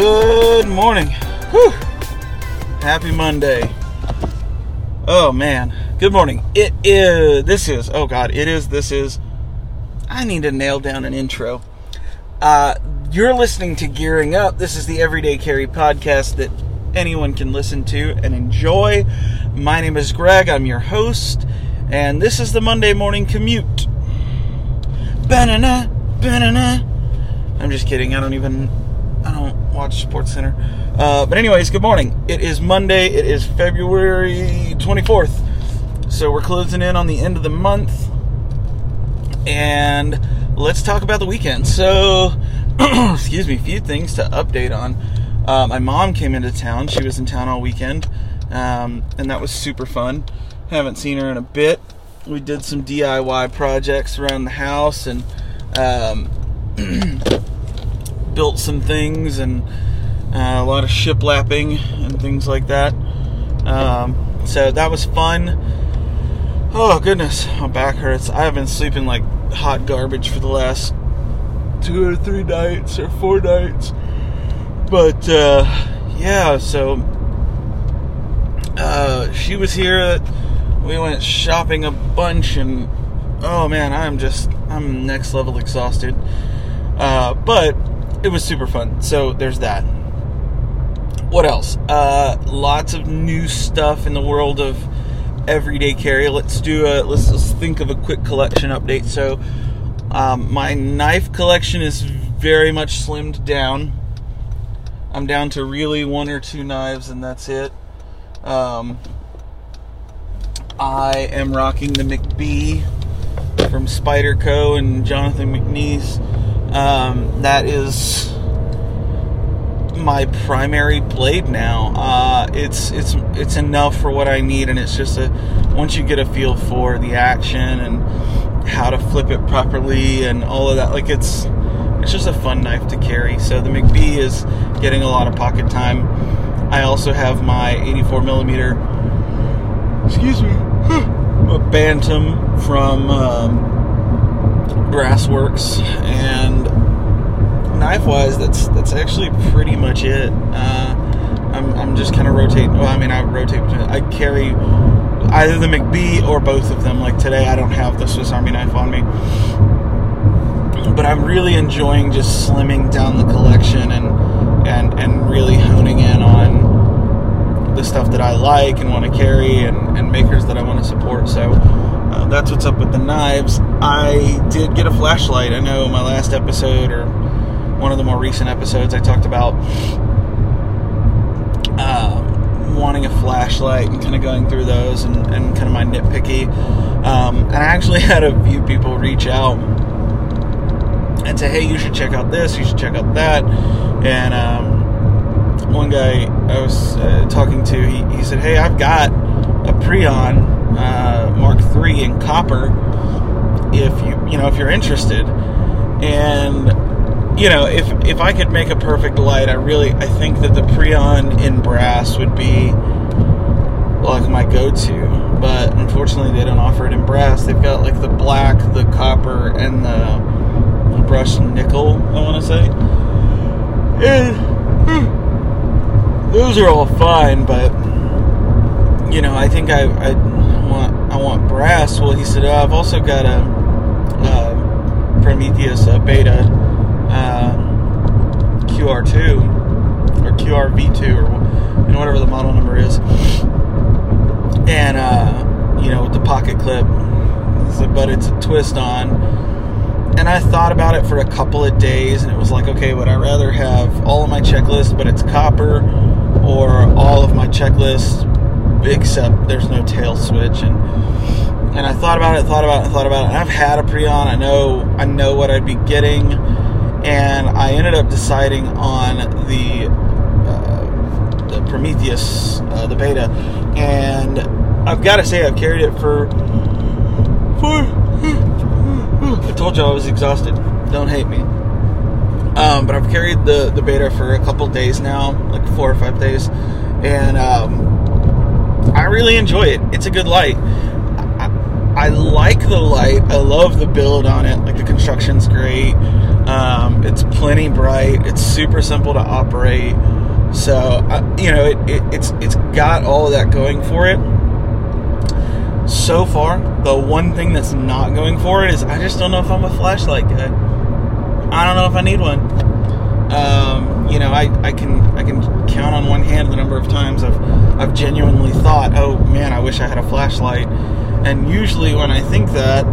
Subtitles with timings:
[0.00, 1.08] Good morning.
[1.50, 1.68] Whew.
[2.80, 3.70] Happy Monday.
[5.06, 5.74] Oh man.
[5.98, 6.42] Good morning.
[6.54, 9.20] It is this is oh god, it is this is
[10.08, 11.60] I need to nail down an intro.
[12.40, 12.76] Uh
[13.12, 14.56] you're listening to Gearing Up.
[14.56, 16.50] This is the Everyday Carry podcast that
[16.94, 19.04] anyone can listen to and enjoy.
[19.54, 20.48] My name is Greg.
[20.48, 21.46] I'm your host,
[21.90, 23.86] and this is the Monday morning commute.
[25.28, 25.90] Banana,
[26.22, 26.86] banana.
[27.58, 28.14] I'm just kidding.
[28.14, 28.79] I don't even.
[29.72, 30.54] Watch Sports Center.
[30.98, 32.24] Uh, but anyways, good morning.
[32.28, 33.06] It is Monday.
[33.06, 36.12] It is February 24th.
[36.12, 37.92] So we're closing in on the end of the month,
[39.46, 40.20] and
[40.56, 41.68] let's talk about the weekend.
[41.68, 42.32] So,
[42.80, 44.96] excuse me, a few things to update on.
[45.46, 46.88] Uh, my mom came into town.
[46.88, 48.08] She was in town all weekend,
[48.50, 50.24] um, and that was super fun.
[50.68, 51.80] Haven't seen her in a bit.
[52.26, 55.24] We did some DIY projects around the house and
[55.78, 56.28] um,
[58.40, 59.62] built some things and
[60.32, 62.94] uh, a lot of shiplapping and things like that.
[63.66, 65.58] Um, so that was fun.
[66.72, 68.30] Oh goodness, my back hurts.
[68.30, 70.94] I have been sleeping like hot garbage for the last
[71.82, 73.92] two or three nights or four nights.
[74.90, 75.66] But uh,
[76.16, 76.94] yeah, so
[78.78, 80.18] uh, she was here.
[80.82, 82.88] We went shopping a bunch, and
[83.42, 86.16] oh man, I'm just I'm next level exhausted.
[86.96, 87.76] Uh, but
[88.22, 89.02] it was super fun.
[89.02, 89.82] So there's that.
[91.30, 91.76] What else?
[91.88, 94.76] Uh, lots of new stuff in the world of
[95.48, 96.28] everyday carry.
[96.28, 99.04] Let's do a let's, let's think of a quick collection update.
[99.04, 99.40] So
[100.10, 103.92] um, my knife collection is very much slimmed down.
[105.12, 107.72] I'm down to really one or two knives, and that's it.
[108.44, 108.98] Um,
[110.78, 112.82] I am rocking the McBee
[113.70, 116.18] from Spyderco and Jonathan McNees.
[116.72, 118.32] Um, that is
[119.96, 121.92] my primary blade now.
[121.94, 125.30] Uh, it's it's it's enough for what I need, and it's just a
[125.74, 130.44] once you get a feel for the action and how to flip it properly and
[130.44, 131.46] all of that, like it's
[132.02, 133.38] it's just a fun knife to carry.
[133.38, 134.44] So the McBee is
[134.80, 136.06] getting a lot of pocket time.
[136.72, 138.70] I also have my 84 millimeter,
[140.06, 140.50] excuse me,
[141.52, 143.79] a Bantam from um,
[144.90, 146.64] Brassworks, and
[147.78, 150.30] knife-wise, that's that's actually pretty much it.
[150.32, 150.96] Uh,
[151.54, 152.72] I'm, I'm just kind of rotating.
[152.72, 153.80] Well, I mean, I rotate between.
[153.82, 154.50] I carry
[155.32, 157.00] either the McBee or both of them.
[157.00, 159.00] Like today, I don't have the Swiss Army knife on me
[160.94, 166.22] but I'm really enjoying just slimming down the collection and and and really honing in
[166.22, 166.59] on
[167.80, 170.80] the stuff that I like and want to carry and, and makers that I want
[170.80, 171.28] to support.
[171.30, 173.58] So uh, that's what's up with the knives.
[173.80, 175.52] I did get a flashlight.
[175.52, 179.54] I know my last episode or one of the more recent episodes I talked about
[181.78, 185.84] uh, wanting a flashlight and kind of going through those and, and kind of my
[185.84, 186.48] nitpicky.
[187.02, 189.58] Um, and I actually had a few people reach out
[191.26, 193.42] and say, hey, you should check out this, you should check out that.
[194.04, 194.79] And um,
[195.72, 199.10] one guy I was uh, talking to, he, he said, hey, I've got
[199.68, 202.66] a Preon uh, Mark III in copper.
[203.72, 205.26] If you you know if you're interested,
[206.02, 206.68] and
[207.38, 210.54] you know if if I could make a perfect light, I really I think that
[210.54, 212.72] the Preon in brass would be
[214.02, 215.38] like my go-to.
[215.40, 217.44] But unfortunately, they don't offer it in brass.
[217.44, 220.30] They've got like the black, the copper, and the
[221.06, 222.68] brushed nickel, I want to say.
[224.06, 225.19] And
[226.32, 227.72] those are all fine, but
[229.12, 230.12] you know, I think I, I
[230.68, 231.98] want I want brass.
[231.98, 233.40] Well, he said, oh, I've also got a,
[234.28, 236.42] a Prometheus a Beta
[237.10, 239.60] um, QR2
[240.24, 242.98] or QRV2 or you know, whatever the model number is,
[244.68, 246.86] and uh, you know, with the pocket clip.
[247.94, 249.08] But it's a twist on
[250.18, 252.92] and I thought about it for a couple of days, and it was like, okay,
[252.94, 255.80] would I rather have all of my checklist, but it's copper,
[256.50, 258.26] or all of my checklists
[258.86, 260.62] except there's no tail switch?
[260.62, 260.76] And
[261.76, 263.28] and I thought about it, thought about it, thought about it.
[263.28, 264.26] And I've had a Preon.
[264.26, 266.32] I know I know what I'd be getting,
[267.04, 269.86] and I ended up deciding on the
[270.48, 273.30] uh, the Prometheus, uh, the Beta,
[273.76, 274.40] and
[274.88, 276.28] I've got to say I've carried it for
[277.60, 278.00] for
[279.22, 280.54] I told you I was exhausted.
[280.90, 281.38] Don't hate me.
[282.56, 285.94] Um, but I've carried the, the beta for a couple days now, like four or
[285.94, 289.80] five days, and um, I really enjoy it.
[289.92, 290.56] It's a good light.
[290.56, 293.22] I, I, like the light.
[293.22, 294.58] I love the build on it.
[294.58, 295.94] Like the construction's great.
[296.46, 298.26] Um, it's plenty bright.
[298.26, 299.94] It's super simple to operate.
[300.52, 304.18] So uh, you know, it, it, it's it's got all of that going for it.
[305.88, 309.40] So far, the one thing that's not going for it is I just don't know
[309.40, 310.48] if I'm a flashlight guy.
[311.52, 312.38] I don't know if I need one.
[313.32, 316.88] Um, you know, I, I can I can count on one hand the number of
[316.88, 317.40] times I've
[317.78, 320.66] I've genuinely thought, oh man, I wish I had a flashlight.
[321.26, 322.84] And usually when I think that,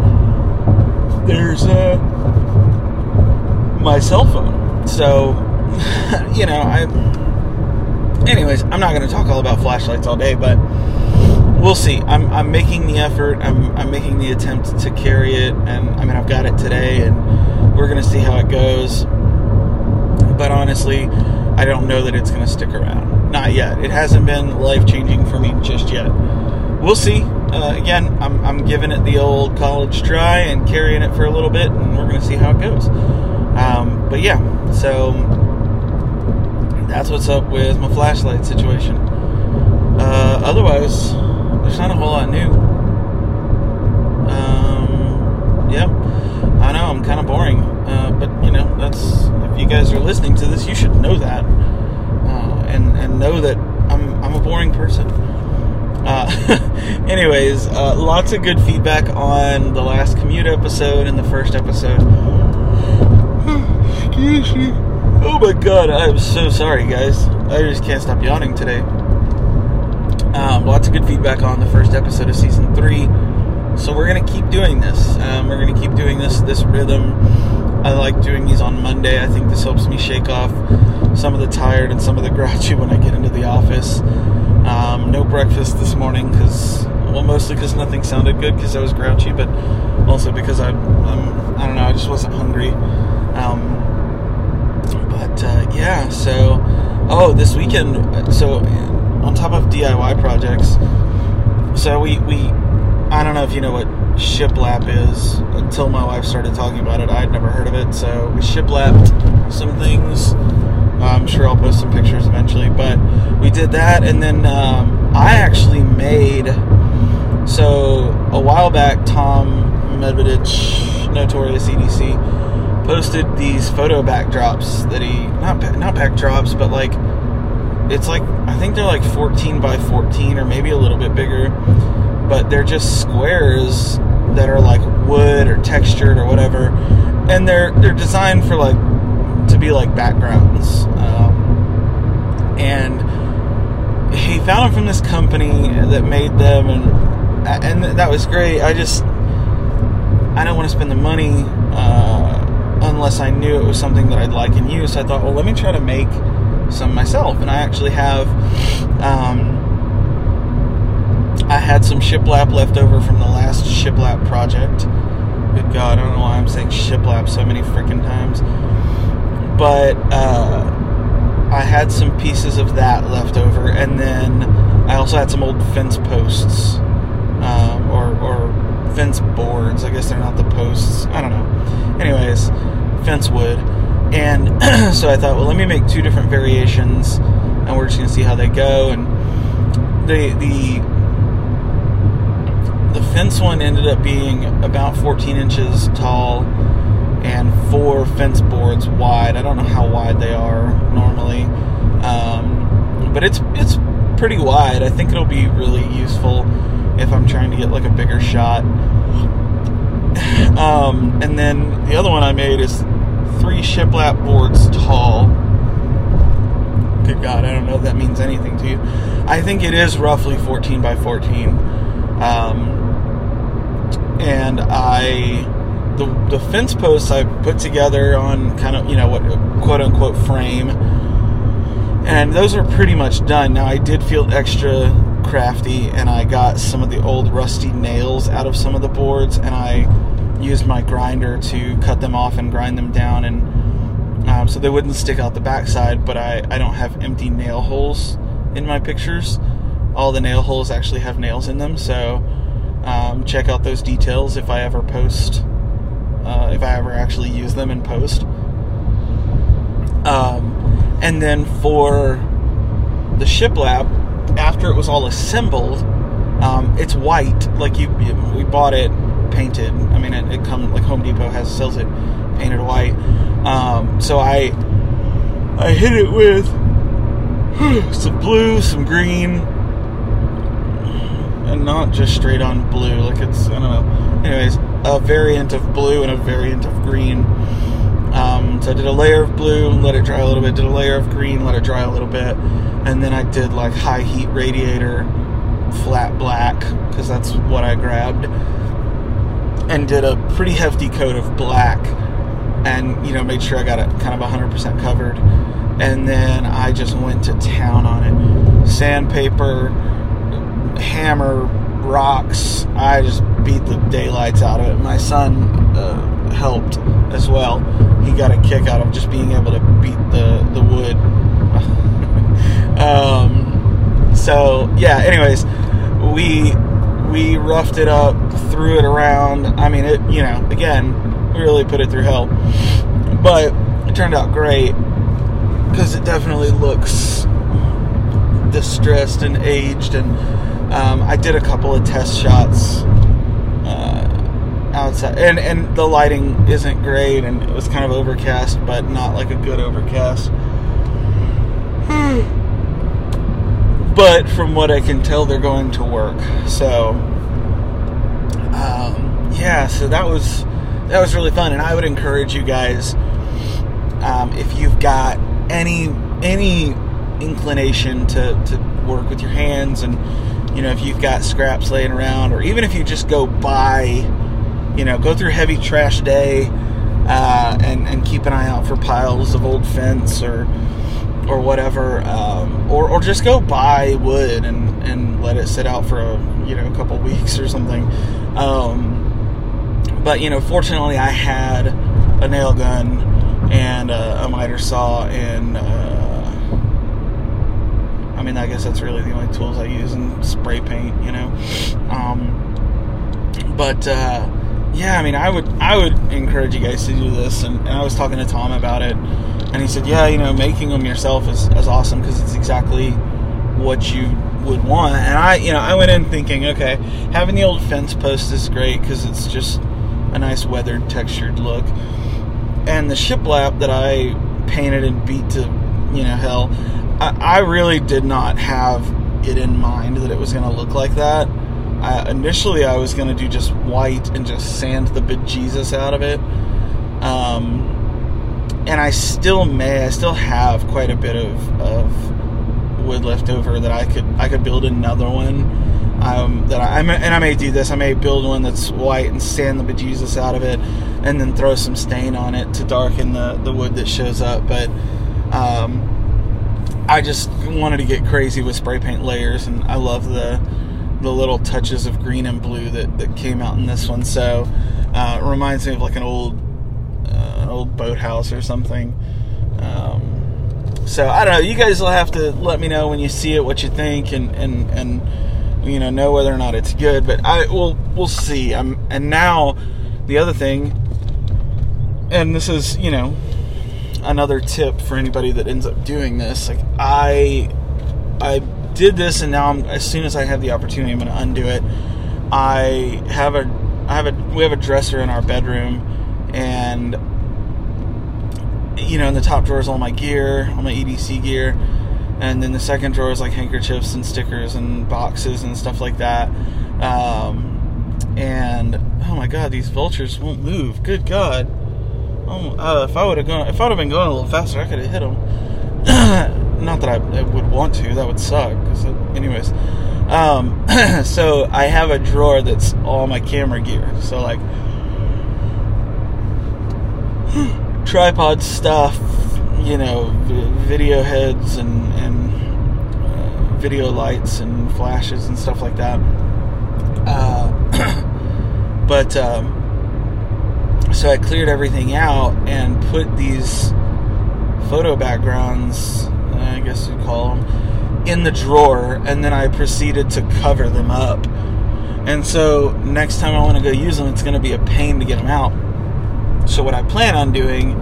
[1.26, 1.96] there's uh,
[3.80, 4.86] my cell phone.
[4.86, 5.30] So,
[6.34, 6.86] you know, I.
[8.28, 10.58] Anyways, I'm not going to talk all about flashlights all day, but
[11.60, 11.98] we'll see.
[12.00, 13.38] I'm, I'm making the effort.
[13.38, 17.06] I'm, I'm making the attempt to carry it, and I mean, I've got it today,
[17.06, 17.16] and
[17.76, 19.04] we're going to see how it goes.
[20.36, 23.32] But honestly, I don't know that it's going to stick around.
[23.32, 23.78] Not yet.
[23.84, 26.08] It hasn't been life changing for me just yet.
[26.80, 27.22] We'll see.
[27.22, 31.30] Uh, again, I'm, I'm giving it the old college try and carrying it for a
[31.30, 32.88] little bit, and we're going to see how it goes.
[32.88, 34.38] Um, but yeah,
[34.70, 35.12] so
[36.88, 38.96] that's what's up with my flashlight situation.
[38.96, 41.12] Uh, otherwise,
[41.62, 42.50] there's not a whole lot new.
[44.30, 45.86] Um, yeah,
[46.60, 50.00] I know I'm kind of boring, uh, but you know that's if you guys are
[50.00, 53.56] listening to this, you should know that, uh, and and know that
[53.90, 55.06] I'm I'm a boring person.
[56.06, 56.30] Uh,
[57.08, 62.00] anyways, uh, lots of good feedback on the last commute episode and the first episode.
[64.06, 64.72] Excuse me.
[65.20, 67.26] Oh my god, I'm so sorry, guys.
[67.50, 68.80] I just can't stop yawning today.
[70.34, 73.08] Um, lots of good feedback on the first episode of season three.
[73.78, 75.16] So we're gonna keep doing this.
[75.18, 77.14] Um, we're gonna keep doing this this rhythm.
[77.86, 79.22] I like doing these on Monday.
[79.22, 80.50] I think this helps me shake off
[81.16, 84.00] some of the tired and some of the grouchy when I get into the office.
[84.68, 88.92] Um, no breakfast this morning because, well, mostly because nothing sounded good because I was
[88.92, 89.48] grouchy, but
[90.08, 92.70] also because I, I'm, I don't know, I just wasn't hungry.
[93.38, 93.76] Um,
[95.08, 96.62] but uh, yeah, so
[97.08, 98.56] oh, this weekend, so
[99.24, 100.76] on top of DIY projects,
[101.80, 102.50] so we we,
[103.10, 105.38] I don't know if you know what shiplap is.
[105.56, 107.94] Until my wife started talking about it, I'd never heard of it.
[107.94, 110.34] So we shiplapped some things.
[111.02, 112.98] I'm sure I'll post some pictures eventually, but
[113.40, 116.46] we did that, and then um, I actually made.
[117.48, 125.78] So a while back, Tom Medvedich, notorious EDC, posted these photo backdrops that he not
[125.78, 126.92] not backdrops, but like
[127.90, 131.46] it's like I think they're like 14 by 14 or maybe a little bit bigger,
[132.28, 133.98] but they're just squares
[134.34, 136.68] that are like wood or textured or whatever,
[137.28, 138.76] and they're they're designed for like
[139.48, 140.84] to be like backgrounds.
[140.96, 145.50] Um, and he found them from this company
[145.90, 148.60] that made them, and and that was great.
[148.60, 153.78] I just I don't want to spend the money uh, unless I knew it was
[153.78, 154.92] something that I'd like and use.
[154.92, 156.08] So I thought, well, let me try to make
[156.70, 158.28] some myself, and I actually have.
[159.02, 159.67] Um,
[161.68, 164.86] had some shiplap left over from the last shiplap project.
[165.54, 168.40] Good God, I don't know why I'm saying shiplap so many freaking times
[169.58, 170.62] but uh,
[171.50, 174.44] I had some pieces of that left over, and then
[174.88, 176.76] I also had some old fence posts
[177.42, 179.82] um, or, or fence boards.
[179.82, 181.06] I guess they're not the posts.
[181.06, 181.98] I don't know.
[182.00, 182.50] Anyways,
[183.04, 183.58] fence wood,
[184.14, 184.46] and
[184.94, 188.22] so I thought, well, let me make two different variations, and we're just gonna see
[188.22, 188.90] how they go.
[188.90, 189.06] And
[190.08, 190.97] the the the
[193.12, 196.44] fence one ended up being about 14 inches tall
[197.22, 199.36] and four fence boards wide.
[199.36, 201.42] I don't know how wide they are normally,
[202.02, 203.78] um, but it's it's
[204.18, 204.82] pretty wide.
[204.82, 206.44] I think it'll be really useful
[206.98, 208.64] if I'm trying to get like a bigger shot.
[210.58, 212.80] Um, and then the other one I made is
[213.40, 215.28] three shiplap boards tall.
[217.04, 218.80] Good God, I don't know if that means anything to you.
[219.26, 221.48] I think it is roughly 14 by 14.
[222.20, 222.87] Um,
[224.20, 225.42] and I
[225.96, 229.22] the the fence posts I put together on kind of you know what
[229.62, 230.70] quote unquote frame,
[232.06, 233.52] and those are pretty much done.
[233.52, 234.94] Now I did feel extra
[235.24, 238.88] crafty, and I got some of the old rusty nails out of some of the
[238.88, 239.86] boards, and I
[240.40, 244.70] used my grinder to cut them off and grind them down, and um, so they
[244.70, 246.04] wouldn't stick out the backside.
[246.04, 248.16] But I I don't have empty nail holes
[248.54, 249.38] in my pictures.
[249.96, 252.22] All the nail holes actually have nails in them, so.
[252.88, 255.44] Um, check out those details if I ever post
[256.28, 258.22] uh, if I ever actually use them in post.
[260.04, 262.16] Um, and then for
[263.18, 263.88] the shiplap,
[264.36, 265.78] after it was all assembled,
[266.42, 267.48] um, it's white.
[267.54, 267.88] Like you,
[268.36, 268.90] we bought it
[269.30, 269.70] painted.
[269.70, 271.86] I mean, it, it like Home Depot has sells it
[272.38, 272.92] painted white.
[273.46, 274.52] Um, so I
[275.58, 276.46] I hit it with
[277.94, 279.38] some blue, some green,
[281.48, 283.00] and not just straight on blue.
[283.00, 284.28] Like it's I don't know.
[284.28, 287.24] Anyways, a variant of blue and a variant of green.
[288.12, 290.54] Um, so I did a layer of blue, and let it dry a little bit.
[290.54, 293.52] Did a layer of green, let it dry a little bit, and then I did
[293.52, 295.04] like high heat radiator,
[295.84, 296.58] flat black,
[296.90, 298.24] because that's what I grabbed,
[299.70, 301.78] and did a pretty hefty coat of black,
[302.66, 305.18] and you know made sure I got it kind of 100% covered,
[305.80, 309.68] and then I just went to town on it, sandpaper,
[310.80, 311.44] hammer,
[311.82, 312.66] rocks.
[312.74, 314.82] I just beat the daylights out of it.
[314.82, 315.42] My son
[315.76, 316.78] uh, helped
[317.12, 317.60] as well.
[318.04, 320.96] He got a kick out of just being able to beat the the wood.
[322.78, 324.98] um, so yeah.
[324.98, 325.44] Anyways,
[326.14, 326.54] we
[327.10, 328.16] we roughed it up,
[328.50, 329.46] threw it around.
[329.46, 330.00] I mean, it.
[330.10, 332.26] You know, again, we really put it through hell,
[333.22, 333.52] but
[333.88, 334.72] it turned out great
[335.70, 337.26] because it definitely looks
[338.50, 340.16] distressed and aged and
[340.70, 342.82] um, I did a couple of test shots
[343.64, 348.88] uh, outside, and and the lighting isn't great, and it was kind of overcast, but
[348.88, 350.30] not like a good overcast.
[353.96, 356.20] but from what I can tell, they're going to work.
[356.46, 356.90] So,
[358.52, 360.44] um, yeah, so that was
[360.88, 362.94] that was really fun, and I would encourage you guys
[364.02, 365.18] um, if you've got
[365.50, 365.88] any
[366.22, 366.74] any
[367.20, 368.56] inclination to, to
[368.86, 369.96] work with your hands and
[370.58, 373.84] you know, if you've got scraps laying around, or even if you just go buy,
[374.76, 376.48] you know, go through heavy trash day
[377.06, 380.48] uh, and and keep an eye out for piles of old fence or
[381.28, 385.86] or whatever, um, or or just go buy wood and and let it sit out
[385.86, 387.84] for a you know a couple weeks or something.
[388.36, 391.68] Um, but you know, fortunately, I had
[392.20, 392.98] a nail gun
[393.52, 395.56] and a, a miter saw and.
[395.56, 396.07] Uh,
[398.18, 401.12] I mean, I guess that's really the only tools I use and spray paint, you
[401.12, 401.28] know.
[401.88, 404.28] Um, but uh,
[404.74, 407.44] yeah, I mean, I would I would encourage you guys to do this.
[407.44, 410.32] And, and, I was talking to Tom about it, and he said, yeah, you know,
[410.32, 414.08] making them yourself is, is awesome because it's exactly what you
[414.44, 414.96] would want.
[414.96, 416.76] And I, you know, I went in thinking, okay,
[417.12, 421.64] having the old fence post is great because it's just a nice weathered, textured look.
[422.66, 424.14] And the shiplap that I
[424.48, 425.40] painted and beat to,
[425.92, 426.50] you know, hell
[427.00, 428.82] I, I really did not have
[429.26, 431.28] it in mind that it was going to look like that.
[432.08, 436.02] Initially, I was going to do just white and just sand the bejesus out of
[436.02, 436.18] it.
[437.02, 437.64] Um,
[438.66, 443.60] and I still may, I still have quite a bit of, of wood left over
[443.60, 445.66] that I could I could build another one.
[446.02, 447.70] Um, that I, and I may do this.
[447.70, 450.60] I may build one that's white and sand the bejesus out of it,
[451.02, 454.46] and then throw some stain on it to darken the the wood that shows up.
[454.46, 454.68] But
[455.32, 455.97] um,
[456.88, 460.40] I just wanted to get crazy with spray paint layers, and I love the
[461.02, 464.04] the little touches of green and blue that, that came out in this one.
[464.04, 464.48] So
[464.94, 466.40] uh, it reminds me of like an old
[467.06, 468.98] uh, old boathouse or something.
[469.60, 471.40] Um, so I don't know.
[471.40, 474.12] You guys will have to let me know when you see it what you think,
[474.12, 477.06] and and and you know know whether or not it's good.
[477.06, 478.54] But I will we'll see.
[478.54, 479.58] I'm and now
[480.06, 480.72] the other thing,
[482.10, 483.14] and this is you know
[484.02, 486.48] another tip for anybody that ends up doing this.
[486.48, 487.50] Like I,
[488.20, 488.40] I
[488.74, 491.18] did this, and now I'm, as soon as I have the opportunity, I'm going to
[491.18, 491.62] undo it.
[492.30, 493.50] I have a,
[493.88, 496.92] I have a, we have a dresser in our bedroom, and
[498.78, 501.56] you know, in the top drawer is all my gear, all my EDC gear,
[502.20, 505.98] and then the second drawer is like handkerchiefs and stickers and boxes and stuff like
[505.98, 506.28] that.
[506.80, 510.82] Um, and oh my god, these vultures won't move.
[510.82, 511.48] Good god.
[512.30, 514.60] Oh, uh, if I would have gone, if I'd have been going a little faster,
[514.60, 515.14] I could have hit him.
[516.64, 517.94] Not that I, I, would want to.
[517.94, 518.52] That would suck.
[518.52, 519.50] It, anyways,
[520.08, 520.66] um,
[521.04, 523.90] so I have a drawer that's all my camera gear.
[524.02, 524.40] So like
[527.86, 528.98] tripod stuff,
[529.60, 530.10] you know,
[530.66, 532.30] video heads and and
[533.06, 535.98] uh, video lights and flashes and stuff like that.
[537.06, 539.57] Uh, but um,
[540.98, 543.70] so I cleared everything out and put these
[544.68, 550.22] photo backgrounds, I guess you'd call them, in the drawer, and then I proceeded to
[550.42, 551.24] cover them up.
[552.08, 554.58] And so next time I want to go use them, it's going to be a
[554.58, 555.52] pain to get them out.
[556.50, 557.74] So what I plan on doing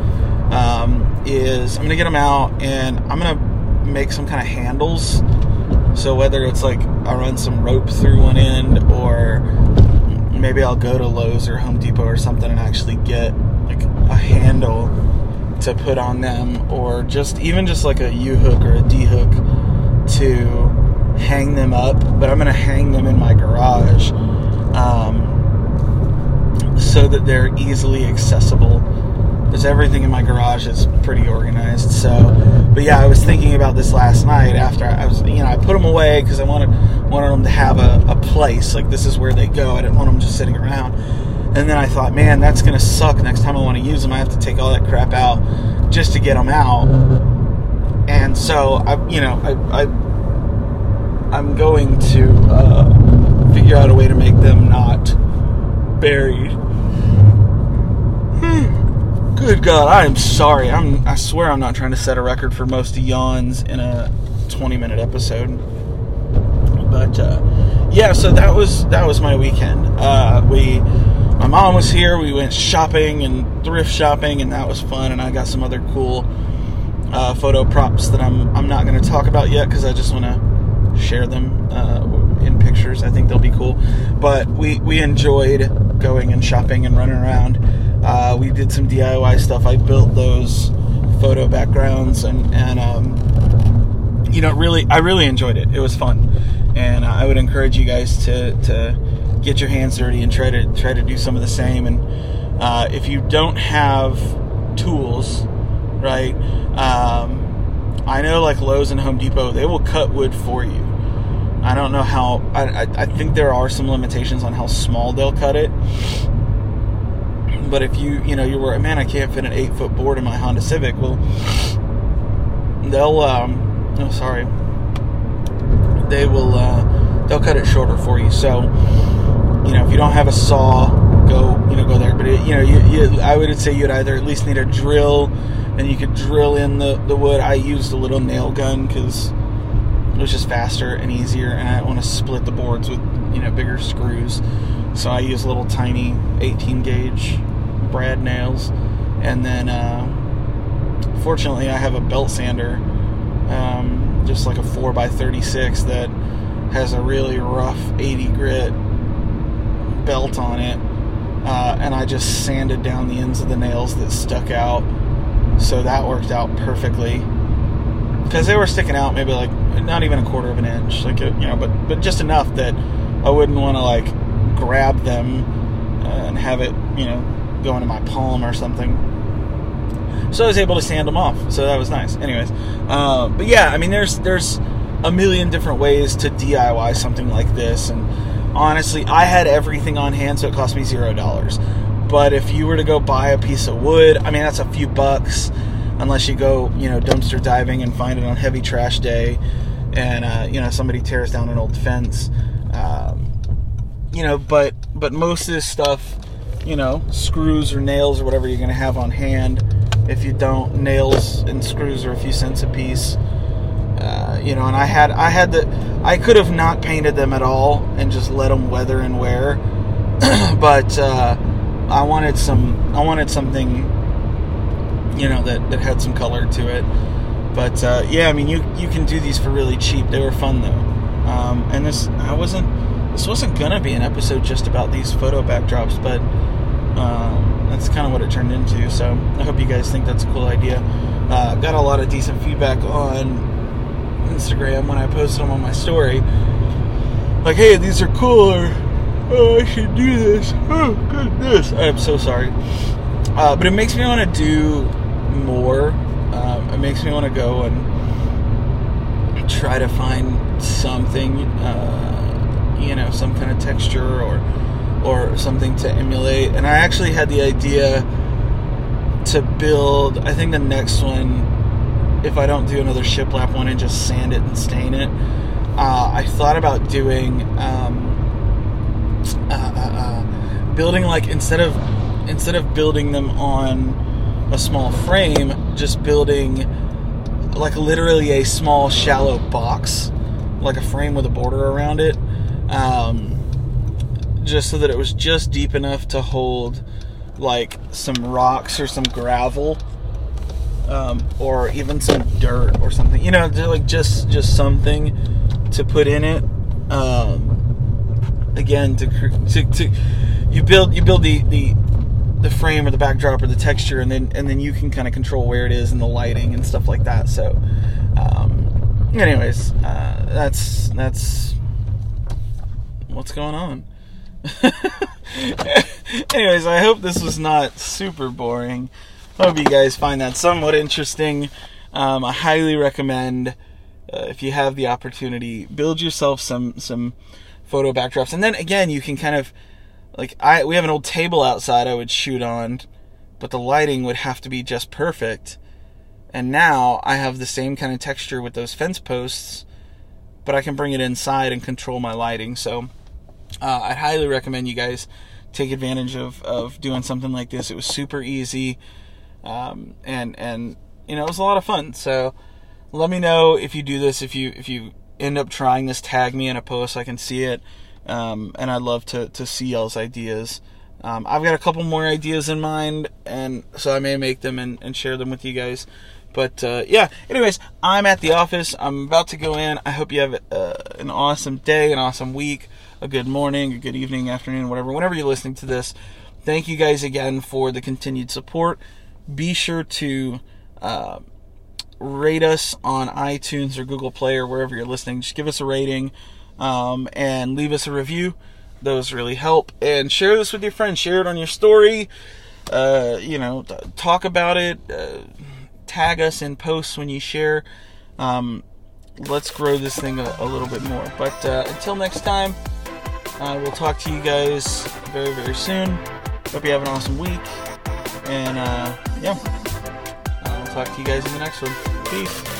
[0.52, 4.42] um, is I'm going to get them out and I'm going to make some kind
[4.42, 5.22] of handles.
[5.94, 9.40] So whether it's like I run some rope through one end or
[10.46, 14.14] maybe I'll go to Lowe's or Home Depot or something and actually get like a
[14.14, 14.86] handle
[15.62, 19.02] to put on them, or just even just like a U hook or a D
[19.02, 19.28] hook
[20.18, 20.36] to
[21.18, 21.98] hang them up.
[22.20, 24.12] But I'm gonna hang them in my garage.
[24.76, 25.34] Um,
[26.78, 28.78] so that they're easily accessible.
[29.46, 31.90] Because everything in my garage is pretty organized.
[31.90, 32.10] So,
[32.76, 35.56] but yeah, I was thinking about this last night after I was, you know, I
[35.56, 36.68] put them away because I wanted
[37.08, 38.74] wanted them to have a, a place.
[38.74, 39.76] Like this is where they go.
[39.76, 40.92] I didn't want them just sitting around.
[41.56, 43.16] And then I thought, man, that's gonna suck.
[43.22, 45.90] Next time I want to use them, I have to take all that crap out
[45.90, 46.86] just to get them out.
[48.10, 49.86] And so I, you know, I, I
[51.34, 55.06] I'm going to uh, figure out a way to make them not
[55.98, 56.50] buried.
[59.46, 60.72] Good God, I am sorry.
[60.72, 64.10] I'm I swear I'm not trying to set a record for most yawns in a
[64.48, 65.56] 20 minute episode.
[66.90, 69.86] But uh, yeah, so that was that was my weekend.
[70.00, 72.18] Uh, we my mom was here.
[72.18, 75.12] We went shopping and thrift shopping, and that was fun.
[75.12, 76.26] And I got some other cool
[77.12, 80.12] uh, photo props that I'm I'm not going to talk about yet because I just
[80.12, 82.04] want to share them uh,
[82.40, 83.04] in pictures.
[83.04, 83.80] I think they'll be cool.
[84.18, 87.85] But we we enjoyed going and shopping and running around.
[88.06, 89.66] Uh, we did some DIY stuff.
[89.66, 90.70] I built those
[91.20, 95.74] photo backgrounds and and um, you know really I really enjoyed it.
[95.74, 96.30] It was fun,
[96.76, 100.72] and I would encourage you guys to to get your hands dirty and try to
[100.74, 101.84] try to do some of the same.
[101.84, 104.16] And uh, if you don't have
[104.76, 105.44] tools,
[106.00, 106.34] right?
[106.78, 110.84] Um, I know like Lowe's and Home Depot, they will cut wood for you.
[111.64, 112.48] I don't know how.
[112.54, 115.72] I, I, I think there are some limitations on how small they'll cut it.
[117.70, 120.18] But if you you know you were man, I can't fit an eight foot board
[120.18, 120.96] in my Honda Civic.
[120.96, 121.16] Well,
[122.84, 124.44] they'll um, oh sorry,
[126.08, 128.30] they will uh, they'll cut it shorter for you.
[128.30, 128.62] So
[129.66, 130.88] you know if you don't have a saw,
[131.28, 132.14] go you know go there.
[132.14, 134.64] But it, you know you, you, I would say you'd either at least need a
[134.64, 135.26] drill,
[135.76, 137.40] and you could drill in the the wood.
[137.40, 141.82] I used a little nail gun because it was just faster and easier, and I
[141.82, 143.00] want to split the boards with
[143.34, 144.40] you know bigger screws.
[144.94, 147.38] So I use little tiny 18 gauge
[147.96, 148.68] brad nails,
[149.22, 150.04] and then uh,
[151.22, 152.74] fortunately I have a belt sander,
[153.48, 156.10] um, just like a 4x36 that
[156.74, 158.70] has a really rough 80 grit
[160.04, 160.78] belt on it,
[161.46, 164.82] uh, and I just sanded down the ends of the nails that stuck out.
[165.58, 167.20] So that worked out perfectly.
[168.24, 169.50] Because they were sticking out maybe like
[169.84, 172.74] not even a quarter of an inch, like you know, but but just enough that
[173.24, 174.04] I wouldn't want to like
[174.54, 175.44] grab them
[176.04, 177.22] uh, and have it, you know,
[177.66, 178.96] go into my palm or something.
[180.32, 181.52] So I was able to sand them off.
[181.52, 182.16] So that was nice.
[182.16, 182.50] Anyways,
[182.88, 184.58] uh, but yeah, I mean, there's there's
[185.04, 188.00] a million different ways to DIY something like this, and
[188.56, 191.58] honestly, I had everything on hand, so it cost me zero dollars.
[192.08, 194.68] But if you were to go buy a piece of wood, I mean, that's a
[194.72, 195.50] few bucks,
[195.98, 199.38] unless you go, you know, dumpster diving and find it on heavy trash day,
[199.92, 202.30] and uh, you know somebody tears down an old fence.
[202.72, 203.32] Um,
[204.12, 206.16] you know, but but most of this stuff,
[206.66, 209.62] you know, screws or nails or whatever you're going to have on hand.
[210.08, 213.14] If you don't, nails and screws are a few cents a piece.
[213.14, 215.66] Uh, you know, and I had I had the
[216.04, 219.54] I could have not painted them at all and just let them weather and wear,
[220.60, 221.36] but uh,
[221.88, 223.76] I wanted some I wanted something,
[225.18, 226.84] you know, that that had some color to it.
[227.54, 230.08] But uh, yeah, I mean, you you can do these for really cheap.
[230.10, 232.68] They were fun though, um, and this I wasn't
[233.12, 236.20] this wasn't gonna be an episode just about these photo backdrops, but
[236.96, 238.90] um, that's kind of what it turned into.
[238.90, 240.78] So I hope you guys think that's a cool idea.
[241.30, 243.38] Uh, got a lot of decent feedback on
[244.28, 246.20] Instagram when I posted them on my story.
[247.44, 248.72] Like, hey, these are cool, or
[249.30, 250.52] oh, I should do this.
[250.68, 251.72] Oh, goodness.
[251.72, 252.48] I'm so sorry.
[253.36, 254.82] Uh, but it makes me want to do
[255.44, 255.90] more.
[256.32, 261.42] Um, it makes me want to go and try to find something.
[261.60, 262.16] Uh,
[262.80, 264.38] you know some kind of texture or
[265.04, 266.52] or something to emulate.
[266.52, 268.00] And I actually had the idea
[269.26, 270.18] to build.
[270.18, 274.32] I think the next one, if I don't do another shiplap one and just sand
[274.32, 275.08] it and stain it,
[275.78, 278.12] uh, I thought about doing um,
[279.50, 281.74] uh, uh, uh building like instead of
[282.28, 286.66] instead of building them on a small frame, just building
[287.52, 290.10] like literally a small shallow box,
[290.60, 292.16] like a frame with a border around it
[292.68, 293.35] um,
[294.46, 296.82] just so that it was just deep enough to hold
[297.38, 299.76] like some rocks or some gravel
[300.88, 305.16] um, or even some dirt or something you know like just just something
[305.70, 306.42] to put in it
[306.90, 309.06] um, again to,
[309.48, 309.90] to, to
[310.50, 311.74] you build you build the the
[312.40, 315.08] the frame or the backdrop or the texture, and then and then you can kind
[315.08, 317.28] of control where it is and the lighting and stuff like that.
[317.28, 317.60] So,
[318.16, 321.54] um, anyways, uh, that's that's
[323.08, 323.84] what's going on.
[326.34, 328.90] anyways, I hope this was not super boring.
[329.38, 331.50] Hope you guys find that somewhat interesting.
[331.92, 333.54] Um, I highly recommend
[334.12, 337.14] uh, if you have the opportunity, build yourself some some
[337.64, 339.52] photo backdrops, and then again, you can kind of
[340.16, 342.80] like I we have an old table outside I would shoot on,
[343.38, 345.58] but the lighting would have to be just perfect.
[346.30, 349.64] And now I have the same kind of texture with those fence posts,
[350.44, 352.56] but I can bring it inside and control my lighting.
[352.56, 352.90] So
[353.60, 355.08] uh, I'd highly recommend you guys
[355.52, 357.70] take advantage of, of doing something like this.
[357.70, 358.78] It was super easy,
[359.42, 360.76] um, and and
[361.08, 361.94] you know it was a lot of fun.
[361.94, 362.34] So
[362.92, 364.22] let me know if you do this.
[364.22, 366.96] If you if you end up trying this, tag me in a post.
[366.96, 367.62] I can see it,
[368.06, 370.60] um, and I'd love to to see y'all's ideas.
[371.02, 374.58] Um, I've got a couple more ideas in mind, and so I may make them
[374.58, 375.86] and, and share them with you guys.
[376.32, 378.74] But uh, yeah, anyways, I'm at the office.
[378.78, 379.78] I'm about to go in.
[379.86, 382.68] I hope you have uh, an awesome day, an awesome week,
[383.00, 385.94] a good morning, a good evening, afternoon, whatever, whenever you're listening to this.
[386.42, 388.78] Thank you guys again for the continued support.
[389.32, 390.40] Be sure to
[390.80, 391.18] uh,
[391.98, 395.20] rate us on iTunes or Google Play or wherever you're listening.
[395.20, 396.12] Just give us a rating
[396.58, 398.34] um, and leave us a review.
[398.80, 399.72] Those really help.
[399.82, 400.98] And share this with your friends.
[400.98, 402.08] Share it on your story.
[402.70, 403.62] Uh, you know,
[403.96, 404.78] talk about it.
[404.90, 405.18] Uh,
[405.86, 407.64] tag us in posts when you share.
[408.18, 408.62] Um,
[409.18, 411.12] let's grow this thing a, a little bit more.
[411.18, 412.54] But uh, until next time,
[413.40, 415.90] uh, we'll talk to you guys very, very soon.
[416.48, 417.40] Hope you have an awesome week.
[418.26, 419.38] And uh, yeah
[420.44, 421.72] I'll talk to you guys in the next one.
[422.06, 422.55] Peace.